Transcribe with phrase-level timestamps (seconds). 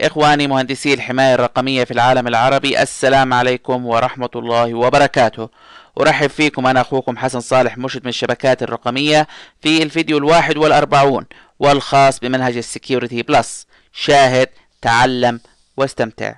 [0.00, 5.48] إخواني مهندسي الحماية الرقمية في العالم العربي السلام عليكم ورحمة الله وبركاته.
[6.00, 9.28] أرحب فيكم أنا أخوكم حسن صالح مرشد من الشبكات الرقمية
[9.60, 11.26] في الفيديو الواحد والأربعون
[11.58, 13.66] والخاص بمنهج ال Security Plus.
[13.92, 14.48] شاهد
[14.82, 15.40] تعلم
[15.76, 16.34] واستمتع.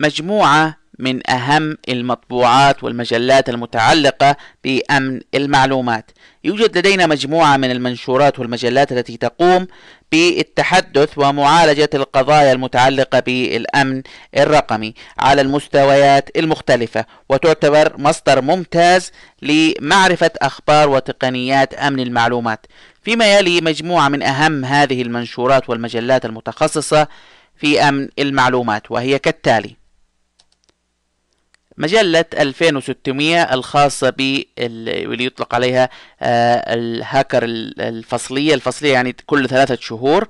[0.00, 6.10] مجموعة من أهم المطبوعات والمجلات المتعلقة بأمن المعلومات.
[6.44, 9.66] يوجد لدينا مجموعة من المنشورات والمجلات التي تقوم
[10.12, 14.02] بالتحدث ومعالجة القضايا المتعلقة بالأمن
[14.36, 19.12] الرقمي على المستويات المختلفة وتعتبر مصدر ممتاز
[19.42, 22.66] لمعرفة أخبار وتقنيات أمن المعلومات.
[23.02, 27.08] فيما يلي مجموعة من أهم هذه المنشورات والمجلات المتخصصة
[27.56, 29.77] في أمن المعلومات وهي كالتالي
[31.78, 35.88] مجلة 2600 الخاصة باللي يطلق عليها
[36.20, 38.54] آه، الهاكر الفصلية.
[38.54, 40.28] الفصلية يعني كل ثلاثة شهور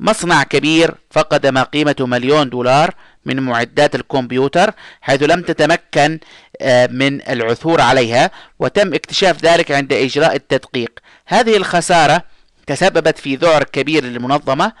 [0.00, 6.18] مصنع كبير فقد ما قيمته مليون دولار من معدات الكمبيوتر حيث لم تتمكن
[6.60, 10.98] آه، من العثور عليها وتم اكتشاف ذلك عند إجراء التدقيق.
[11.26, 12.22] هذه الخسارة
[12.66, 14.72] تسببت في ذعر كبير للمنظمة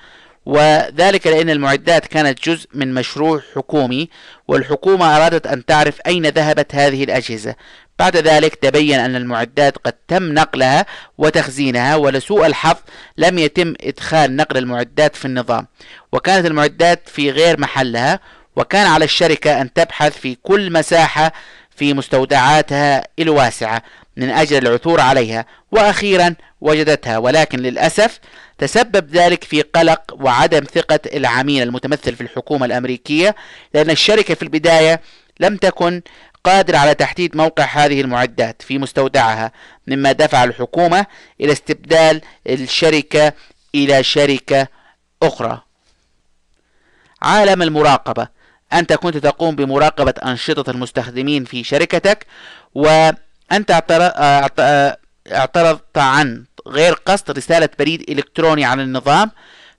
[0.46, 4.08] وذلك لأن المعدات كانت جزء من مشروع حكومي
[4.48, 7.54] والحكومة أرادت أن تعرف أين ذهبت هذه الأجهزة.
[7.98, 10.86] بعد ذلك تبين أن المعدات قد تم نقلها
[11.18, 12.76] وتخزينها ولسوء الحظ
[13.18, 15.66] لم يتم إدخال نقل المعدات في النظام.
[16.12, 18.20] وكانت المعدات في غير محلها
[18.56, 21.32] وكان على الشركة أن تبحث في كل مساحة
[21.80, 23.82] في مستودعاتها الواسعة
[24.16, 27.18] من أجل العثور عليها وأخيرا وجدتها.
[27.18, 28.20] ولكن للأسف
[28.58, 33.36] تسبب ذلك في قلق وعدم ثقة العميل المتمثل في الحكومة الأمريكية
[33.74, 35.00] لأن الشركة في البداية
[35.40, 36.02] لم تكن
[36.44, 39.52] قادرة على تحديد موقع هذه المعدات في مستودعها
[39.86, 41.06] مما دفع الحكومة
[41.40, 43.32] إلى استبدال الشركة
[43.74, 44.68] إلى شركة
[45.22, 45.62] أخرى.
[47.22, 48.39] عالم المراقبة.
[48.72, 52.26] أنت كنت تقوم بمراقبة أنشطة المستخدمين في شركتك
[52.74, 53.70] وأنت
[55.32, 59.30] اعترضت عن غير قصد رسالة بريد إلكتروني عن النظام.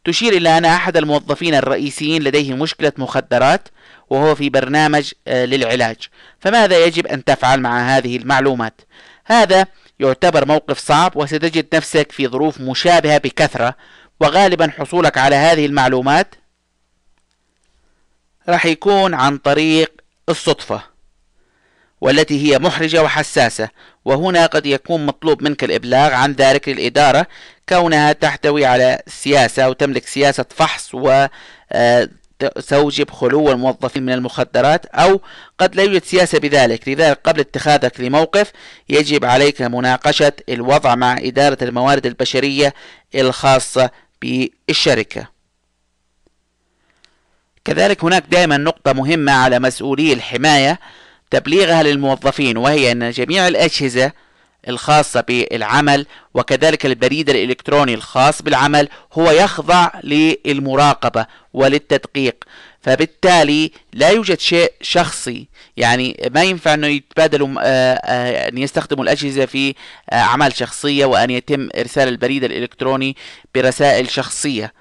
[0.05, 3.67] تشير إلى أن أحد الموظفين الرئيسيين لديه مشكلة مخدرات
[4.09, 5.97] وهو في برنامج آه، للعلاج.
[6.39, 8.81] فماذا يجب أن تفعل مع هذه المعلومات؟
[9.25, 9.65] هذا
[9.99, 13.75] يعتبر موقف صعب وستجد نفسك في ظروف مشابهة بكثرة
[14.19, 16.35] وغالبا حصولك على هذه المعلومات
[18.51, 19.91] راح يكون عن طريق
[20.29, 20.83] الصدفة
[22.01, 23.69] والتي هي محرجة وحساسة
[24.05, 27.27] وهنا قد يكون مطلوب منك الإبلاغ عن ذلك للإدارة
[27.69, 31.27] كونها تحتوي على سياسة أو تملك سياسة فحص و
[31.71, 32.09] آه،
[32.67, 35.21] توجب خلو الموظفين من المخدرات أو
[35.57, 36.89] قد لا يوجد سياسة بذلك.
[36.89, 38.51] لذلك قبل اتخاذك لموقف
[38.89, 42.73] يجب عليك مناقشة الوضع مع إدارة الموارد البشرية
[43.15, 43.89] الخاصة
[44.21, 45.40] بالشركة.
[47.65, 50.79] كذلك هناك دائما نقطة مهمة على مسؤولي الحماية
[51.31, 54.11] تبليغها للموظفين وهي أن جميع الأجهزة
[54.67, 62.43] الخاصة بالعمل وكذلك البريد الإلكتروني الخاص بالعمل هو يخضع للمراقبة وللتدقيق.
[62.81, 69.45] فبالتالي لا يوجد شيء شخصي يعني ما ينفع أنه يتبادلوا آه، آه، أن يستخدموا الأجهزة
[69.45, 69.75] في
[70.09, 73.15] آه، أعمال شخصية وأن يتم إرسال البريد الإلكتروني
[73.55, 74.73] برسائل شخصية.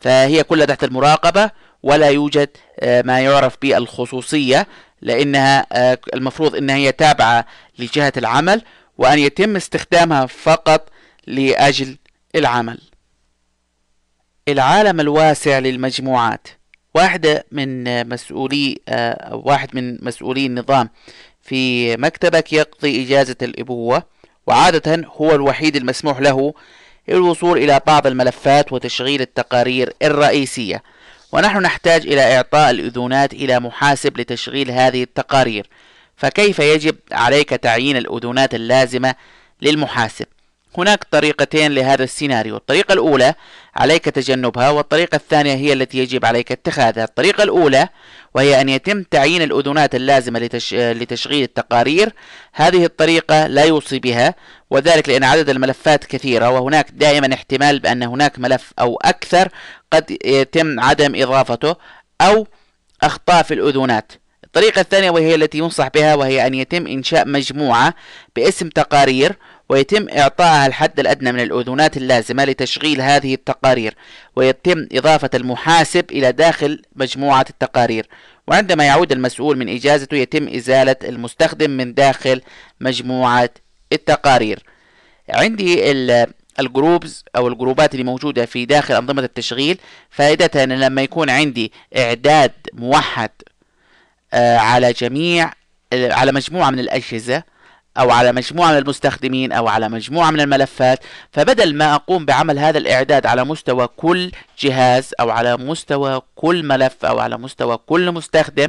[0.00, 1.50] فهي كلها تحت المراقبة
[1.82, 2.48] ولا يوجد
[2.82, 4.66] ما يعرف بالخصوصية
[5.00, 5.66] لأنها
[6.14, 7.46] المفروض انها هي تابعة
[7.78, 8.62] لجهة العمل
[8.98, 10.88] وأن يتم استخدامها فقط
[11.26, 11.96] لأجل
[12.34, 12.80] العمل.
[14.48, 16.48] العالم الواسع للمجموعات.
[16.94, 20.90] واحدة من مسؤولي أو واحد من مسؤولي النظام
[21.42, 24.02] في مكتبك يقضي إجازة الإبوة
[24.46, 26.54] وعادة هو الوحيد المسموح له
[27.08, 30.82] الوصول إلى بعض الملفات وتشغيل التقارير الرئيسية.
[31.32, 35.66] ونحن نحتاج إلى إعطاء الأذونات إلى محاسب لتشغيل هذه التقارير.
[36.16, 39.14] فكيف يجب عليك تعيين الأذونات اللازمة
[39.62, 40.26] للمحاسب؟
[40.78, 42.56] هناك طريقتين لهذا السيناريو.
[42.56, 43.34] الطريقة الأولى
[43.76, 47.04] عليك تجنبها والطريقة الثانية هي التي يجب عليك اتخاذها.
[47.04, 47.88] الطريقة الأولى
[48.34, 50.74] وهي أن يتم تعيين الأذونات اللازمة لتش...
[50.74, 52.12] لتشغيل التقارير.
[52.52, 54.34] هذه الطريقة لا يوصي بها
[54.70, 59.48] وذلك لأن عدد الملفات كثيرة وهناك دائما احتمال بأن هناك ملف أو أكثر
[59.92, 61.76] قد يتم عدم إضافته
[62.20, 62.46] أو
[63.02, 64.12] أخطاء في الأذونات
[64.44, 67.94] الطريقة الثانية وهي التي ينصح بها وهي أن يتم إنشاء مجموعة
[68.36, 69.36] باسم تقارير
[69.68, 73.94] ويتم إعطائها الحد الأدنى من الأذونات اللازمة لتشغيل هذه التقارير
[74.36, 78.08] ويتم إضافة المحاسب إلى داخل مجموعة التقارير.
[78.48, 82.40] وعندما يعود المسؤول من إجازته يتم إزالة المستخدم من داخل
[82.80, 83.50] مجموعة
[83.92, 84.62] التقارير.
[85.30, 85.92] عندي
[86.60, 89.78] الجروبز أو الجروبات اللي موجودة في داخل أنظمة التشغيل
[90.10, 93.30] فائدتها ان لما يكون عندي إعداد موحد
[94.34, 95.52] آه، على جميع
[95.92, 97.42] على مجموعة من الأجهزة
[97.98, 100.98] أو على مجموعة من المستخدمين أو على مجموعة من الملفات
[101.32, 107.04] فبدل ما أقوم بعمل هذا الإعداد على مستوى كل جهاز أو على مستوى كل ملف
[107.04, 108.68] أو على مستوى كل مستخدم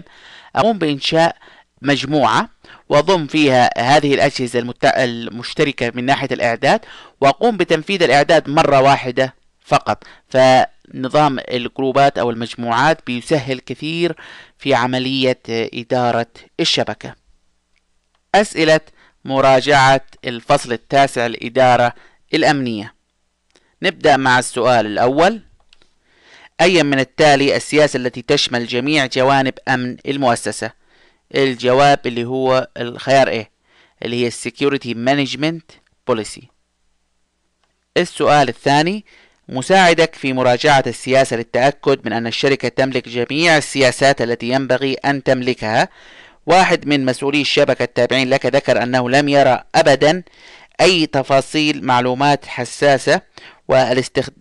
[0.56, 1.36] أقوم بإنشاء
[1.82, 2.50] مجموعة
[2.89, 6.80] وأضم فيها هذه الأجهزة المشتركة من ناحية الإعداد
[7.22, 9.34] وأقوم بتنفيذ الإعداد مرة واحدة
[9.65, 10.03] فقط.
[10.30, 14.15] فنظام الجروبات أو المجموعات بيسهل كثير
[14.58, 16.27] في عملية إدارة
[16.60, 17.15] الشبكة.
[18.36, 18.82] أسئلة
[19.25, 21.94] مراجعة الفصل التاسع الإدارة
[22.34, 22.94] الأمنية.
[23.84, 25.42] نبدأ مع السؤال الأول.
[26.62, 30.72] أي من التالي السياسة التي تشمل جميع جوانب أمن المؤسسة؟
[31.36, 33.51] الجواب اللي هو الخيار إيه؟
[34.03, 35.75] اللي هي Security Management
[36.12, 36.44] Policy.
[37.98, 39.06] السؤال الثاني
[39.50, 45.89] مساعدك في مراجعة السياسة للتأكد من أن الشركة تملك جميع السياسات التي ينبغي أن تملكها؟
[46.46, 50.24] واحد من مسؤولي الشبكة التابعين لك ذكر أنه لم يرى أبدا
[50.82, 53.22] أي تفاصيل معلومات حساسة
[53.68, 54.34] والاستخد...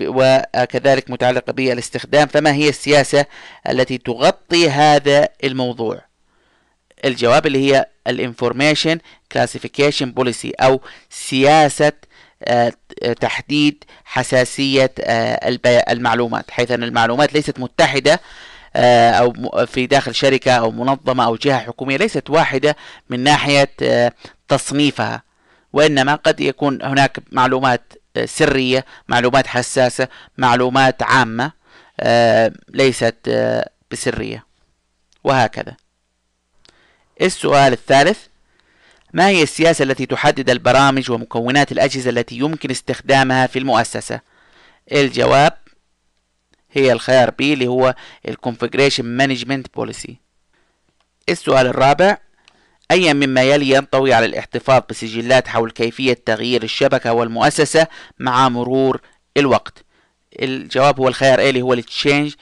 [0.00, 3.26] وكذلك متعلقة بالاستخدام فما هي السياسة
[3.68, 6.00] التي تغطي هذا الموضوع؟
[7.04, 8.98] الجواب اللي هي ال information
[9.32, 11.92] classification policy أو سياسة
[12.44, 12.72] آه،
[13.20, 15.58] تحديد حساسية آه،
[15.90, 18.20] المعلومات حيث أن المعلومات ليست متحدة
[18.76, 19.32] آه، أو
[19.66, 22.76] في داخل شركة أو منظمة أو جهة حكومية ليست واحدة
[23.10, 24.12] من ناحية آه،
[24.48, 25.22] تصنيفها
[25.72, 30.08] وإنما قد يكون هناك معلومات آه، سرية معلومات حساسة
[30.38, 31.60] معلومات عامة
[32.68, 33.16] ليست
[33.90, 34.44] بسرية.
[35.24, 35.76] وهكذا.
[37.20, 38.18] السؤال الثالث
[39.12, 44.20] ما هي السياسة التي تحدد البرامج ومكونات الأجهزة التي يمكن استخدامها في المؤسسة؟
[44.92, 45.52] الجواب
[46.72, 47.94] هي الخيار B اللي هو
[48.28, 50.16] ال configuration management policy
[51.28, 52.16] السؤال الرابع
[52.90, 57.86] أي مما يلي ينطوي على الاحتفاظ بسجلات حول كيفية تغيير الشبكة والمؤسسة
[58.18, 59.00] مع مرور
[59.36, 59.84] الوقت؟
[60.42, 62.34] الجواب هو الخيار A اللي هو التشينج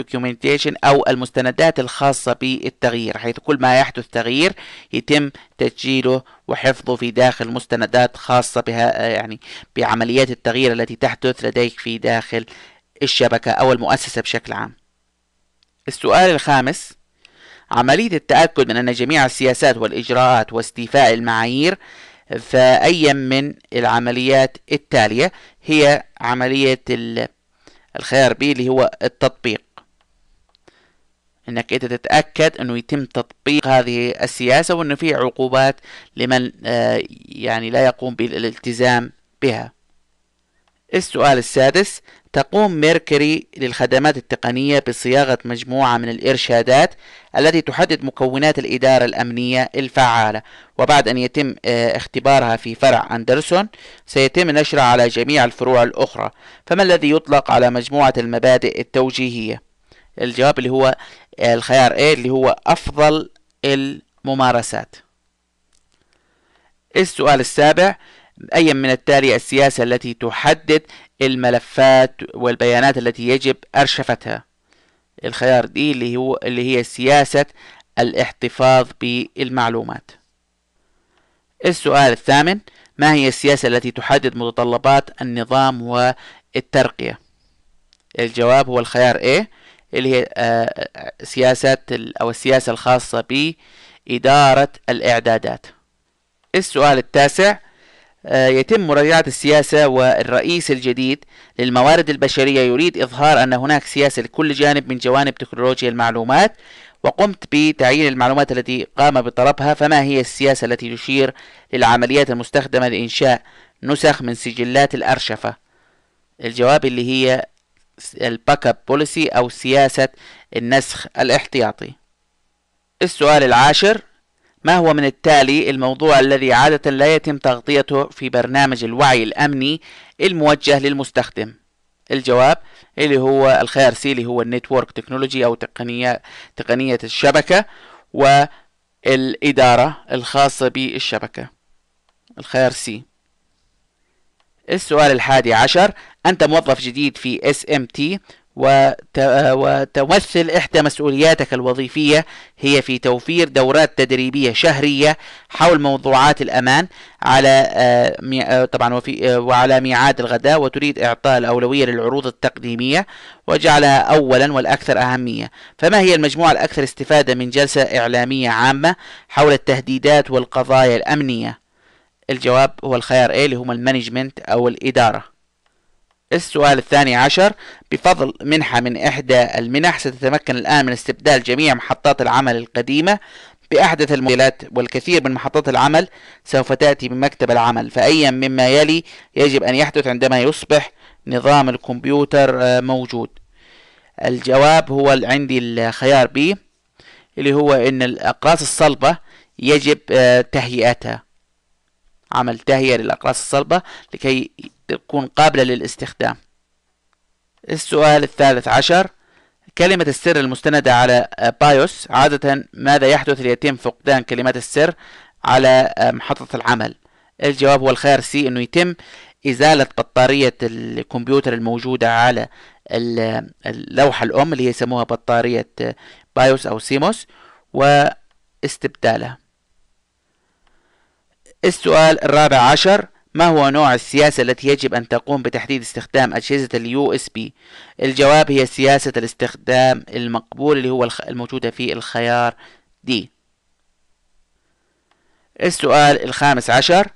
[0.00, 3.18] documentation أو المستندات الخاصة بالتغيير.
[3.18, 4.52] حيث كل ما يحدث تغيير
[4.92, 9.40] يتم تسجيله وحفظه في داخل مستندات خاصة بها يعني
[9.76, 12.46] بعمليات التغيير التي تحدث لديك في داخل
[13.02, 14.76] الشبكة أو المؤسسة بشكل عام.
[15.88, 16.92] السؤال الخامس
[17.70, 21.78] عملية التأكد من أن جميع السياسات والإجراءات واستيفاء المعايير
[22.38, 25.32] فأي من العمليات التالية
[25.64, 26.82] هي عملية
[27.96, 29.62] الخيار بي اللي هو التطبيق.
[31.48, 35.80] إنك أنت تتأكد إنه يتم تطبيق هذه السياسة وإنه في عقوبات
[36.16, 39.75] لمن آه، يعني لا يقوم بالالتزام بها.
[40.94, 42.00] السؤال السادس
[42.32, 46.94] تقوم ميركوري للخدمات التقنية بصياغة مجموعة من الإرشادات
[47.38, 50.42] التي تحدد مكونات الإدارة الأمنية الفعالة.
[50.78, 53.68] وبعد أن يتم آه، اختبارها في فرع أندرسون
[54.06, 56.30] سيتم نشرها على جميع الفروع الأخرى.
[56.66, 59.62] فما الذي يطلق على مجموعة المبادئ التوجيهية؟
[60.20, 60.96] الجواب اللي هو
[61.40, 63.30] آه، الخيار A اللي هو أفضل
[63.64, 64.96] الممارسات.
[66.96, 67.96] السؤال السابع
[68.54, 70.82] أي من التالي السياسة التي تحدد
[71.22, 74.44] الملفات والبيانات التي يجب أرشفتها.
[75.24, 77.46] الخيار دي اللي هو اللي هي سياسة
[77.98, 80.10] الاحتفاظ بالمعلومات.
[81.64, 82.60] السؤال الثامن
[82.98, 87.18] ما هي السياسة التي تحدد متطلبات النظام والترقية؟
[88.18, 89.44] الجواب هو الخيار A
[89.94, 91.78] اللي هي آه، سياسة
[92.20, 93.24] أو السياسة الخاصة
[94.08, 95.66] بإدارة الإعدادات.
[96.54, 97.58] السؤال التاسع
[98.30, 101.24] يتم مراجعة السياسة والرئيس الجديد
[101.58, 102.60] للموارد البشرية.
[102.60, 106.56] يريد إظهار أن هناك سياسة لكل جانب من جوانب تكنولوجيا المعلومات
[107.02, 109.74] وقمت بتعيين المعلومات التي قام بطلبها.
[109.74, 111.34] فما هي السياسة التي تشير
[111.72, 113.42] للعمليات المستخدمة لإنشاء
[113.82, 115.56] نسخ من سجلات الأرشفة؟
[116.44, 117.46] الجواب اللي هي
[118.20, 120.08] ال backup policy أو سياسة
[120.56, 121.92] النسخ الاحتياطي.
[123.02, 124.00] السؤال العاشر
[124.66, 129.80] ما هو من التالي الموضوع الذي عادة لا يتم تغطيته في برنامج الوعي الأمني
[130.20, 131.54] الموجه للمستخدم؟
[132.10, 132.58] الجواب
[132.98, 136.22] اللي هو الخيار C اللي هو ال network technology أو تقنية
[136.56, 137.64] تقنية الشبكة
[138.12, 141.50] والإدارة الخاصة بالشبكة.
[142.38, 143.02] الخيار C.
[144.70, 145.92] السؤال الحادي عشر
[146.26, 148.18] أنت موظف جديد في SMT
[148.56, 152.26] وتمثل إحدى مسؤولياتك الوظيفية.
[152.58, 155.16] هي في توفير دورات تدريبية شهرية
[155.48, 156.86] حول موضوعات الأمان
[157.22, 163.06] على آه، آه، طبعا وفي آه، وعلى ميعاد الغداء وتريد إعطاء الأولوية للعروض التقديمية
[163.46, 165.50] وجعلها أولا والأكثر أهمية.
[165.78, 168.96] فما هي المجموعة الأكثر استفادة من جلسة إعلامية عامة
[169.28, 171.60] حول التهديدات والقضايا الأمنية؟
[172.30, 175.35] الجواب هو الخيار A اللي هو المانجمنت أو الإدارة.
[176.32, 177.52] السؤال الثاني عشر.
[177.92, 183.18] بفضل منحة من إحدى المنح ستتمكن الآن من استبدال جميع محطات العمل القديمة
[183.70, 186.08] بأحدث الموديلات والكثير من محطات العمل
[186.44, 187.90] سوف تأتي بمكتب العمل.
[187.90, 189.04] فأيا مما يلي
[189.36, 190.92] يجب أن يحدث عندما يصبح
[191.26, 193.28] نظام الكمبيوتر آه، موجود؟
[194.24, 196.56] الجواب هو عندي الخيار بي
[197.38, 199.18] اللي هو أن الأقراص الصلبة
[199.58, 201.22] يجب آه، تهيئتها.
[202.32, 203.82] عمل تهيئة للأقراص الصلبة
[204.14, 204.50] لكي
[204.88, 206.36] تكون قابلة للاستخدام.
[207.70, 209.10] السؤال الثالث عشر
[209.78, 211.28] كلمة السر المستندة على
[211.60, 214.94] BIOS عادة ماذا يحدث ليتم فقدان كلمات السر
[215.44, 216.94] على محطة العمل؟
[217.44, 218.94] الجواب هو الخيار C إنه يتم
[219.46, 222.48] إزالة بطارية الكمبيوتر الموجودة على
[223.66, 225.68] اللوحة الأم اللي يسموها بطارية
[226.36, 227.26] BIOS أو CMOS
[227.72, 229.38] واستبدالها
[231.64, 237.12] السؤال الرابع عشر ما هو نوع السياسة التي يجب أن تقوم بتحديد استخدام أجهزة ال
[237.12, 237.54] USB
[238.02, 242.54] الجواب هي سياسة الاستخدام المقبول اللي هو الموجودة في الخيار
[243.04, 243.30] دي
[245.62, 247.08] السؤال الخامس عشر.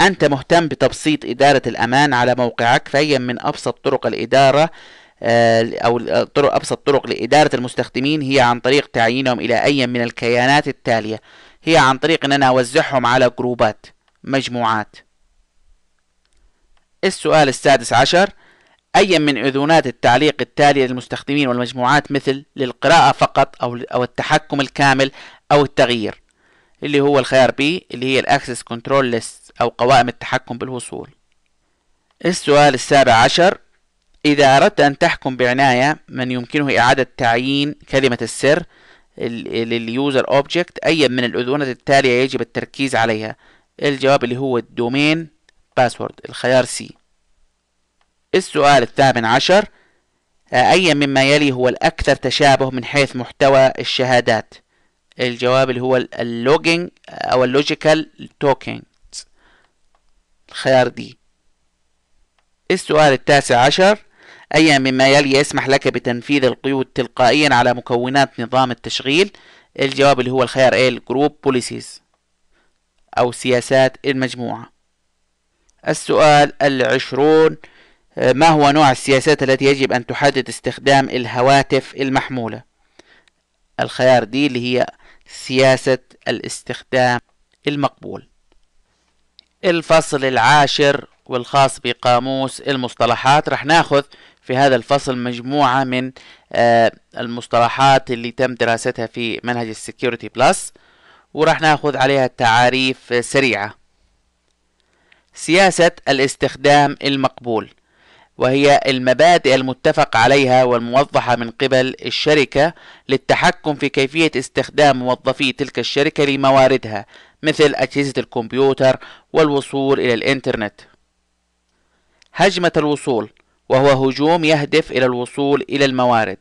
[0.00, 4.70] أنت مهتم بتبسيط إدارة الأمان على موقعك فهي من أبسط طرق الإدارة
[5.22, 10.68] آه، أو طرق أبسط طرق لإدارة المستخدمين هي عن طريق تعيينهم إلى أي من الكيانات
[10.68, 11.20] التالية.
[11.62, 13.86] هي عن طريق أن أنا أوزعهم على جروبات
[14.24, 14.96] مجموعات.
[17.04, 18.30] السؤال السادس عشر
[18.96, 25.10] أي من أذونات التعليق التالية للمستخدمين والمجموعات مثل للقراءة فقط أو أو التحكم الكامل
[25.52, 26.22] أو التغيير؟
[26.82, 31.08] اللي هو الخيار B اللي هي ال access control list أو قوائم التحكم بالوصول.
[32.24, 33.58] السؤال السابع عشر
[34.26, 38.62] إذا أردت أن تحكم بعناية من يمكنه إعادة تعيين كلمة السر
[39.18, 43.36] لل user object أي من الأذونات التالية يجب التركيز عليها؟
[43.82, 45.28] الجواب اللي هو ال domain
[45.76, 46.96] password الخيار C
[48.34, 49.68] السؤال الثامن عشر
[50.52, 54.54] أي مما يلي هو الأكثر تشابه من حيث محتوى الشهادات؟
[55.20, 58.82] الجواب اللي هو ال logging أو ال logical token.
[60.48, 61.18] الخيار D
[62.70, 63.98] السؤال التاسع عشر
[64.54, 69.32] أي مما يلي يسمح لك بتنفيذ القيود تلقائيا على مكونات نظام التشغيل؟
[69.80, 72.02] الجواب اللي هو الخيار A ال group policies
[73.18, 74.71] أو سياسات المجموعة.
[75.88, 77.56] السؤال العشرون
[78.18, 82.62] آه، ما هو نوع السياسات التي يجب أن تحدد استخدام الهواتف المحمولة؟
[83.80, 84.86] الخيار D اللي هي
[85.26, 87.20] سياسة الاستخدام
[87.68, 88.28] المقبول.
[89.64, 93.48] الفصل العاشر والخاص بقاموس المصطلحات.
[93.48, 94.02] رح ناخذ
[94.42, 96.12] في هذا الفصل مجموعة من
[96.52, 100.72] آه، المصطلحات اللي تم دراستها في منهج ال Security Plus
[101.34, 103.81] ورح ناخذ عليها تعاريف سريعة.
[105.46, 107.70] سياسة الاستخدام المقبول
[108.38, 112.74] وهي المبادئ المتفق عليها والموضحة من قبل الشركة
[113.08, 117.06] للتحكم في كيفية استخدام موظفي تلك الشركة لمواردها
[117.42, 118.96] مثل أجهزة الكمبيوتر
[119.32, 120.80] والوصول إلى الإنترنت.
[122.34, 123.30] هجمة الوصول
[123.68, 126.38] وهو هجوم يهدف إلى الوصول إلى الموارد.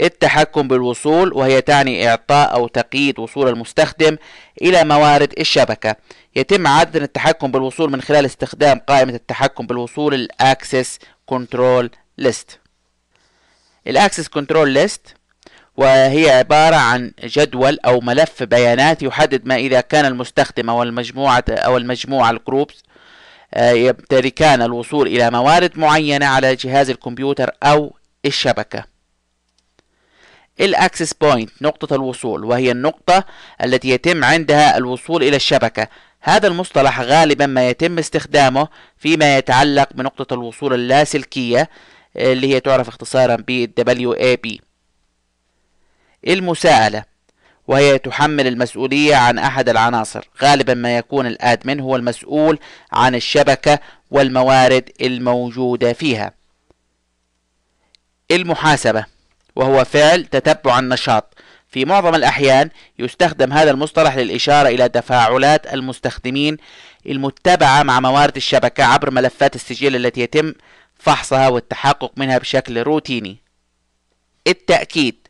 [0.00, 4.16] التحكم بالوصول وهي تعني إعطاء أو تقييد وصول المستخدم
[4.62, 5.96] إلى موارد الشبكة.
[6.36, 12.58] يتم عادة التحكم بالوصول من خلال استخدام قائمة التحكم بالوصول ال access control list.
[13.86, 15.14] ال access control list
[15.76, 21.76] وهي عبارة عن جدول أو ملف بيانات يحدد ما إذا كان المستخدم أو المجموعة أو
[21.76, 22.82] المجموعة ال groups
[23.54, 28.97] آه، يمتلكان الوصول إلى موارد معينة على جهاز الكمبيوتر أو الشبكة.
[30.60, 33.24] ال access point نقطة الوصول وهي النقطة
[33.64, 35.88] التي يتم عندها الوصول إلى الشبكة.
[36.20, 38.68] هذا المصطلح غالبا ما يتم استخدامه
[38.98, 41.68] فيما يتعلق بنقطة الوصول اللاسلكية
[42.16, 44.60] اللي هي تعرف اختصارا ب WAP
[46.28, 47.04] المساءلة
[47.68, 50.28] وهي تحمل المسؤولية عن أحد العناصر.
[50.42, 52.58] غالبا ما يكون ال admin هو المسؤول
[52.92, 53.78] عن الشبكة
[54.10, 56.32] والموارد الموجودة فيها.
[58.30, 59.17] المحاسبة
[59.56, 61.34] وهو فعل تتبع النشاط.
[61.68, 66.56] في معظم الأحيان يستخدم هذا المصطلح للإشارة إلى تفاعلات المستخدمين
[67.06, 70.54] المتبعة مع موارد الشبكة عبر ملفات السجل التي يتم
[70.94, 73.38] فحصها والتحقق منها بشكل روتيني.
[74.46, 75.28] التأكيد.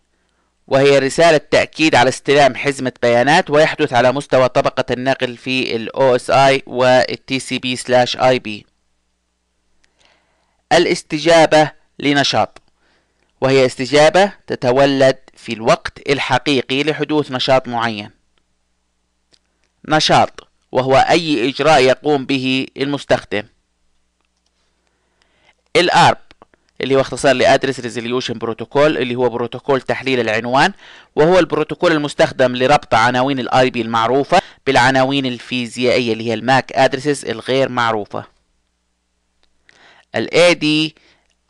[0.66, 6.62] وهي رسالة تأكيد على استلام حزمة بيانات ويحدث على مستوى طبقة النقل في ال OSI
[6.66, 8.64] وال TCP/IP
[10.72, 12.62] الاستجابة لنشاط.
[13.40, 18.10] وهي استجابة تتولد في الوقت الحقيقي لحدوث نشاط معين.
[19.88, 23.42] نشاط وهو أي إجراء يقوم به المستخدم.
[25.76, 26.18] ال ARP
[26.80, 30.72] اللي هو اختصار ل address resolution protocol اللي هو بروتوكول تحليل العنوان
[31.16, 37.24] وهو البروتوكول المستخدم لربط عناوين ال IP المعروفة بالعناوين الفيزيائية اللي هي ال MAC addresses
[37.24, 38.24] الغير معروفة.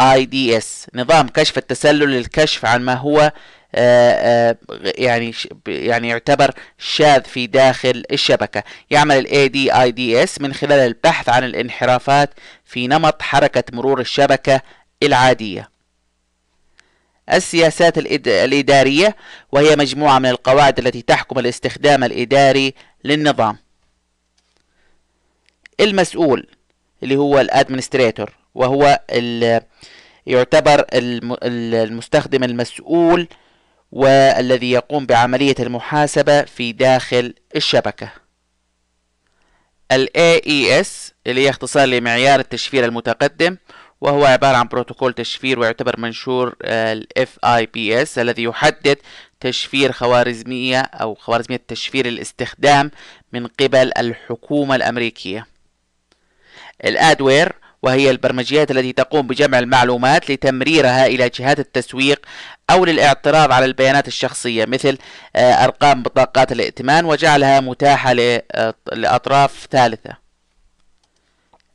[0.01, 3.33] ال ADIDS نظام كشف التسلل للكشف عن ما هو
[3.75, 5.35] آه، آه، يعني
[5.67, 8.63] يعني يعتبر شاذ في داخل الشبكة.
[8.91, 12.31] يعمل ال ADIDS من خلال البحث عن الانحرافات
[12.65, 14.61] في نمط حركة مرور الشبكة
[15.03, 15.71] العادية.
[17.33, 19.17] السياسات الإدارية
[19.53, 23.59] وهي مجموعة من القواعد التي تحكم الاستخدام الإداري للنظام.
[25.81, 26.47] المسؤول
[27.03, 28.38] اللي هو ال administrator.
[28.59, 29.01] وهو
[30.27, 33.29] يعتبر المستخدم المسؤول
[33.93, 38.11] والذي يقوم بعملية المحاسبة في داخل الشبكة.
[39.93, 40.89] ال AES
[41.27, 43.57] اللي هي اختصار لمعيار التشفير المتقدم
[44.01, 48.99] وهو عبارة عن بروتوكول تشفير ويعتبر منشور ال FIPS الذي يحدد
[49.41, 52.91] تشفير خوارزمية أو خوارزمية تشفير الاستخدام
[53.33, 55.47] من قبل الحكومة الأمريكية.
[56.85, 57.53] الادوير
[57.89, 62.27] وهي البرمجيات التي تقوم بجمع المعلومات لتمريرها إلى جهات التسويق
[62.71, 64.99] أو للاعتراض على البيانات الشخصية مثل
[65.37, 70.17] آه، أرقام بطاقات الائتمان وجعلها متاحة آه، لأطراف ثالثة.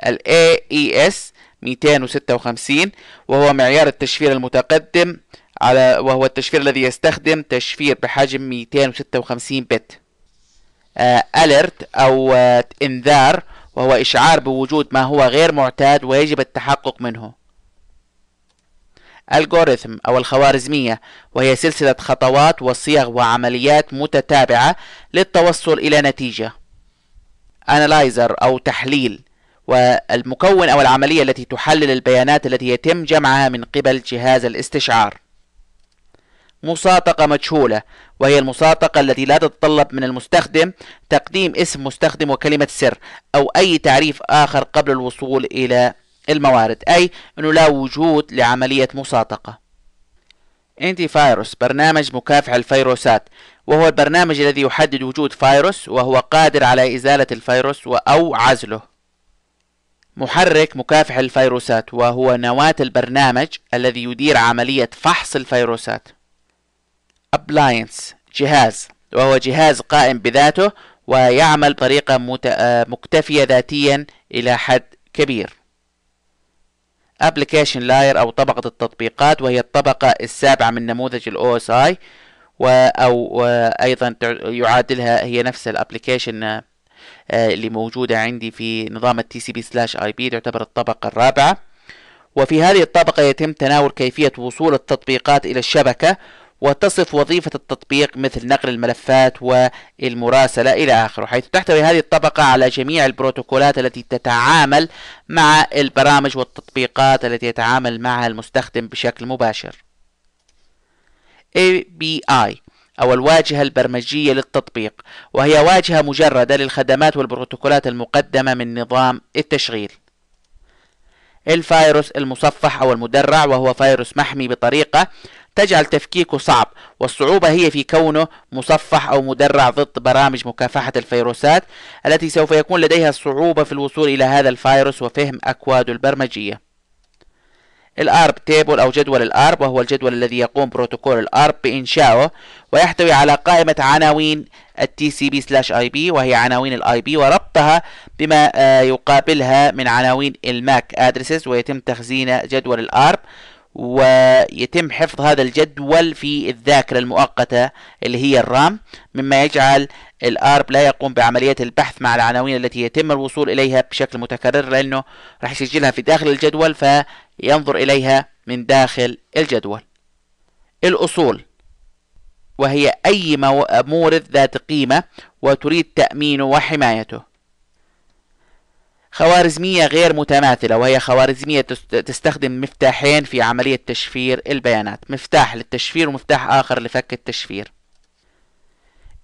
[0.06, 1.16] ال AES
[1.62, 2.92] 256
[3.28, 5.18] وهو معيار التشفير المتقدم
[5.62, 10.00] على وهو التشفير الذي يستخدم تشفير بحجم 256 بت.
[10.98, 11.24] آه،
[11.96, 12.34] أو
[12.82, 13.44] إنذار
[13.76, 17.34] وهو إشعار بوجود ما هو غير معتاد ويجب التحقق منه.
[19.34, 21.02] الجوريثم أو الخوارزمية
[21.34, 24.76] وهي سلسلة خطوات وصيغ وعمليات متتابعة
[25.14, 26.54] للتوصل إلى نتيجة.
[27.72, 29.22] Analyzer أو تحليل
[29.68, 35.18] والمكون أو العملية التي تحلل البيانات التي يتم جمعها من قبل جهاز الاستشعار.
[36.64, 37.82] مصادقة مجهولة
[38.20, 40.72] وهي المصادقة التي لا تتطلب من المستخدم
[41.10, 42.98] تقديم اسم مستخدم وكلمة سر
[43.36, 45.94] أو أي تعريف آخر قبل الوصول إلى
[46.30, 49.60] الموارد أي أنه لا وجود لعملية مصادقة.
[50.82, 53.30] انتي فايروس برنامج مكافح الفيروسات.
[53.68, 58.82] وهو البرنامج الذي يحدد وجود فيروس وهو قادر على إزالة الفيروس أو عزله.
[60.18, 66.08] محرك مكافح الفيروسات وهو نواة البرنامج الذي يدير عملية فحص الفيروسات.
[67.36, 70.72] Appliance جهاز وهو جهاز قائم بذاته
[71.08, 72.18] ويعمل بطريقة
[72.88, 75.54] مكتفية ذاتيا إلى حد كبير.
[77.24, 81.96] Application layer أو طبقة التطبيقات وهي الطبقة السابعة من نموذج ال OSI
[83.00, 83.46] أو
[83.82, 86.64] أيضا يعادلها هي نفس الابلكيشن آه،
[87.32, 91.58] اللي موجودة عندي في نظام ال TCP/IP تعتبر الطبقة الرابعة.
[92.36, 96.18] وفي هذه الطبقة يتم تناول كيفية وصول التطبيقات إلى الشبكة
[96.64, 103.06] وتصف وظيفة التطبيق مثل نقل الملفات والمراسلة إلى آخره حيث تحتوي هذه الطبقة على جميع
[103.06, 104.90] البروتوكولات التي تتعامل
[105.30, 109.76] مع البرامج والتطبيقات التي يتعامل معها المستخدم بشكل مباشر.
[111.58, 112.56] API
[113.02, 115.02] أو الواجهة البرمجية للتطبيق
[115.34, 119.92] وهي واجهة مجردة للخدمات والبروتوكولات المقدمة من نظام التشغيل.
[121.48, 125.08] الفيروس المصفح أو المدرع وهو فيروس محمي بطريقة
[125.56, 126.68] تجعل تفكيكه صعب
[127.00, 131.64] والصعوبة هي في كونه مصفح أو مدرع ضد برامج مكافحة الفيروسات
[132.06, 136.74] التي سوف يكون لديها صعوبة في الوصول إلى هذا الفيروس وفهم أكواده البرمجية.
[138.00, 142.32] ال ARP table أو جدول ال ARP وهو الجدول الذي يقوم بروتوكول ال ARP بإنشائه
[142.72, 144.46] ويحتوي على قائمة عناوين
[144.82, 147.82] ال TCP slash IP وهي عناوين ال IP وربطها
[148.20, 153.20] بما آه، يقابلها من عناوين ال MAC addresses ويتم تخزين جدول ال ARP
[153.76, 157.70] ويتم حفظ هذا الجدول في الذاكرة المؤقتة
[158.04, 158.80] اللي هي ال RAM
[159.14, 159.88] مما يجعل
[160.24, 165.04] ال ARP لا يقوم بعملية البحث مع العناوين التي يتم الوصول إليها بشكل متكرر لأنه
[165.44, 169.82] راح يسجلها في داخل الجدول فينظر إليها من داخل الجدول.
[170.84, 171.42] الأصول
[172.58, 173.38] وهي أي
[173.72, 175.04] مورد ذات قيمة
[175.42, 177.33] وتريد تأمينه وحمايته.
[179.14, 185.00] خوارزمية غير متماثلة وهي خوارزمية تستخدم مفتاحين في عملية تشفير البيانات.
[185.10, 187.72] مفتاح للتشفير ومفتاح آخر لفك التشفير.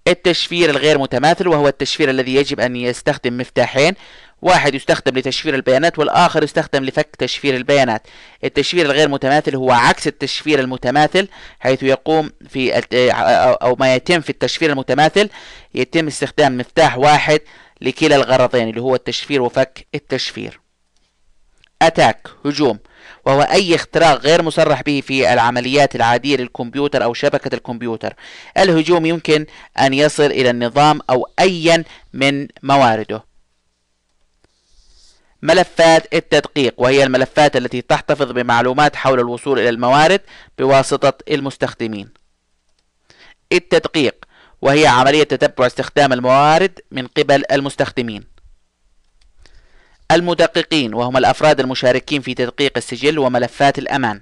[0.08, 3.94] التشفير الغير متماثل وهو التشفير الذي يجب أن يستخدم مفتاحين.
[4.42, 8.06] واحد يستخدم لتشفير البيانات والآخر يستخدم لفك تشفير البيانات.
[8.44, 11.28] التشفير الغير متماثل هو عكس التشفير المتماثل
[11.60, 12.82] حيث يقوم في
[13.62, 15.28] أو ما يتم في التشفير المتماثل
[15.74, 17.40] يتم استخدام مفتاح واحد
[17.80, 20.60] لكلا الغرضين اللي هو التشفير وفك التشفير.
[21.82, 22.78] أتاك هجوم
[23.26, 28.14] وهو أي اختراق غير مصرح به في العمليات العادية للكمبيوتر أو شبكة الكمبيوتر.
[28.58, 29.46] الهجوم يمكن
[29.78, 33.24] أن يصل إلى النظام أو أيا من موارده.
[35.42, 40.20] ملفات التدقيق وهي الملفات التي تحتفظ بمعلومات حول الوصول إلى الموارد
[40.58, 42.08] بواسطة المستخدمين.
[43.52, 44.24] التدقيق
[44.62, 48.24] وهي عملية تتبع استخدام الموارد من قبل المستخدمين.
[50.12, 54.20] المدققين وهم الأفراد المشاركين في تدقيق السجل وملفات الأمان.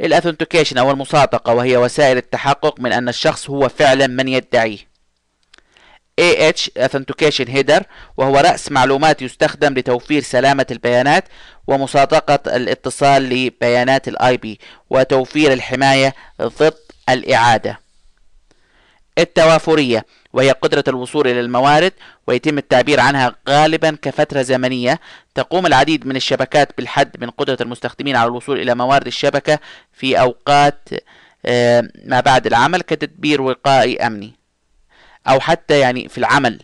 [0.00, 4.78] الأثنتيكيشن أو المصادقة وهي وسائل التحقق من أن الشخص هو فعلا من يدعيه.
[6.20, 7.82] AH Authentication Header
[8.16, 11.24] وهو رأس معلومات يستخدم لتوفير سلامة البيانات
[11.66, 14.60] ومصادقة الاتصال لبيانات ال IP
[14.90, 16.74] وتوفير الحماية ضد
[17.08, 17.85] الإعادة.
[19.18, 21.92] التوافرية وهي قدرة الوصول إلى الموارد
[22.26, 25.00] ويتم التعبير عنها غالبا كفترة زمنية.
[25.34, 29.58] تقوم العديد من الشبكات بالحد من قدرة المستخدمين على الوصول إلى موارد الشبكة
[29.92, 30.88] في أوقات
[31.46, 34.32] آه، ما بعد العمل كتدبير وقائي أمني
[35.28, 36.60] أو حتى يعني في العمل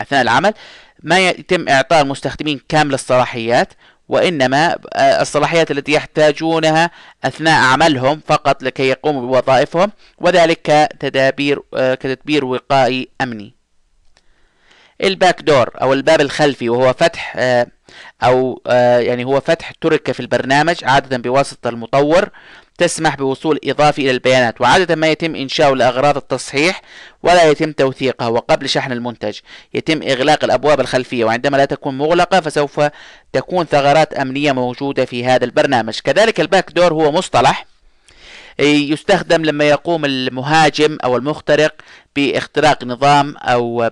[0.00, 0.54] أثناء العمل.
[1.02, 3.72] ما يتم إعطاء المستخدمين كامل الصلاحيات
[4.08, 6.90] وإنما آه، الصلاحيات التي يحتاجونها
[7.24, 13.54] أثناء عملهم فقط لكي يقوموا بوظائفهم وذلك كتدابير آه، كتدبير وقائي أمني
[15.04, 17.66] الباك دور أو الباب الخلفي وهو فتح آه،
[18.22, 18.62] أو
[19.00, 22.28] يعني هو فتح ترك في البرنامج عادة بواسطة المطور
[22.78, 26.82] تسمح بوصول إضافي إلى البيانات وعادة ما يتم إنشاؤه لأغراض التصحيح
[27.22, 29.38] ولا يتم توثيقها وقبل شحن المنتج.
[29.74, 32.80] يتم إغلاق الأبواب الخلفية وعندما لا تكون مغلقة فسوف
[33.32, 35.98] تكون ثغرات أمنية موجودة في هذا البرنامج.
[36.04, 37.66] كذلك ال back door هو مصطلح
[38.60, 41.74] يستخدم لما يقوم المهاجم أو المخترق
[42.16, 43.90] باختراق نظام أو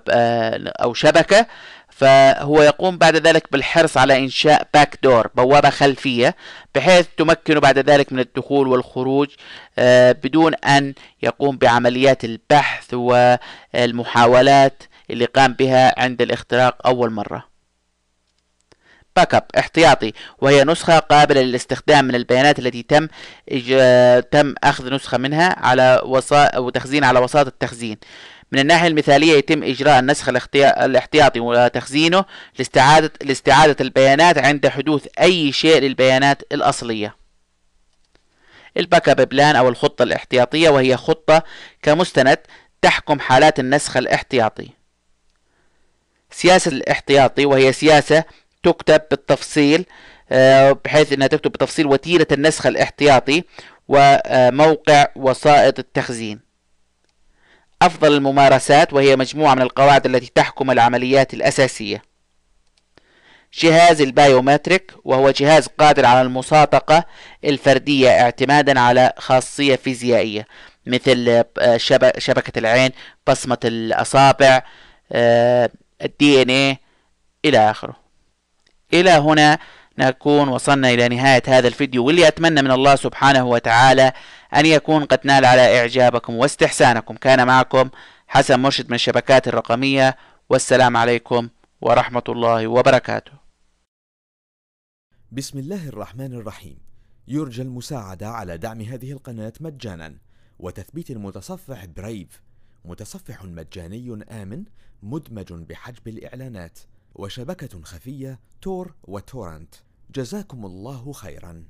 [0.82, 1.46] أو شبكة
[2.02, 6.36] فهو يقوم بعد ذلك بالحرص على إنشاء back door بوابة خلفية
[6.74, 9.28] بحيث تمكنه بعد ذلك من الدخول والخروج
[9.78, 17.44] آه، بدون أن يقوم بعمليات البحث والمحاولات اللي قام بها عند الاختراق أول مرة.
[19.16, 23.08] backup احتياطي وهي نسخة قابلة للاستخدام من البيانات التي تم
[24.30, 26.58] تم أخذ نسخة منها على وسا...
[26.58, 27.96] وتخزين على وساطة التخزين.
[28.52, 32.24] من الناحية المثالية يتم إجراء النسخ الاحتياطي وتخزينه
[32.58, 37.16] لاستعادة, لاستعادة البيانات عند حدوث أي شيء للبيانات الأصلية.
[38.76, 41.42] ال backup plan أو الخطة الاحتياطية وهي خطة
[41.82, 42.38] كمستند
[42.82, 44.68] تحكم حالات النسخ الاحتياطي.
[46.30, 48.24] سياسة الاحتياطي وهي سياسة
[48.62, 49.84] تكتب بالتفصيل
[50.32, 53.44] آه، بحيث إنها تكتب بتفصيل وتيرة النسخ الاحتياطي
[53.88, 56.51] وموقع وسائط التخزين.
[57.86, 62.02] أفضل الممارسات وهي مجموعة من القواعد التي تحكم العمليات الأساسية.
[63.58, 67.04] جهاز ال biometric وهو جهاز قادر على المصادقة
[67.44, 70.46] الفردية اعتمادا على خاصية فيزيائية
[70.86, 71.76] مثل آه،
[72.18, 72.90] شبكة العين
[73.28, 74.62] بصمة الأصابع
[75.12, 75.70] آه،
[76.02, 76.80] الدي إن إيه
[77.44, 77.96] إلى آخره.
[78.94, 79.58] إلى هنا
[79.98, 84.12] نكون وصلنا إلى نهاية هذا الفيديو واللي أتمنى من الله سبحانه وتعالى
[84.54, 87.16] أن يكون قد نال على إعجابكم واستحسانكم.
[87.16, 87.90] كان معكم
[88.26, 90.16] حسن مرشد من الشبكات الرقمية.
[90.48, 91.48] والسلام عليكم
[91.80, 93.32] ورحمة الله وبركاته.
[95.32, 96.78] بسم الله الرحمن الرحيم.
[97.28, 100.18] يرجى المساعدة على دعم هذه القناة مجانا.
[100.58, 102.42] وتثبيت المتصفح برايف
[102.84, 104.64] متصفح مجاني آمن
[105.02, 106.78] مدمج بحجب الإعلانات.
[107.14, 109.74] وشبكة خفية تور وتورنت.
[110.14, 111.64] جزاكم الله خيرا.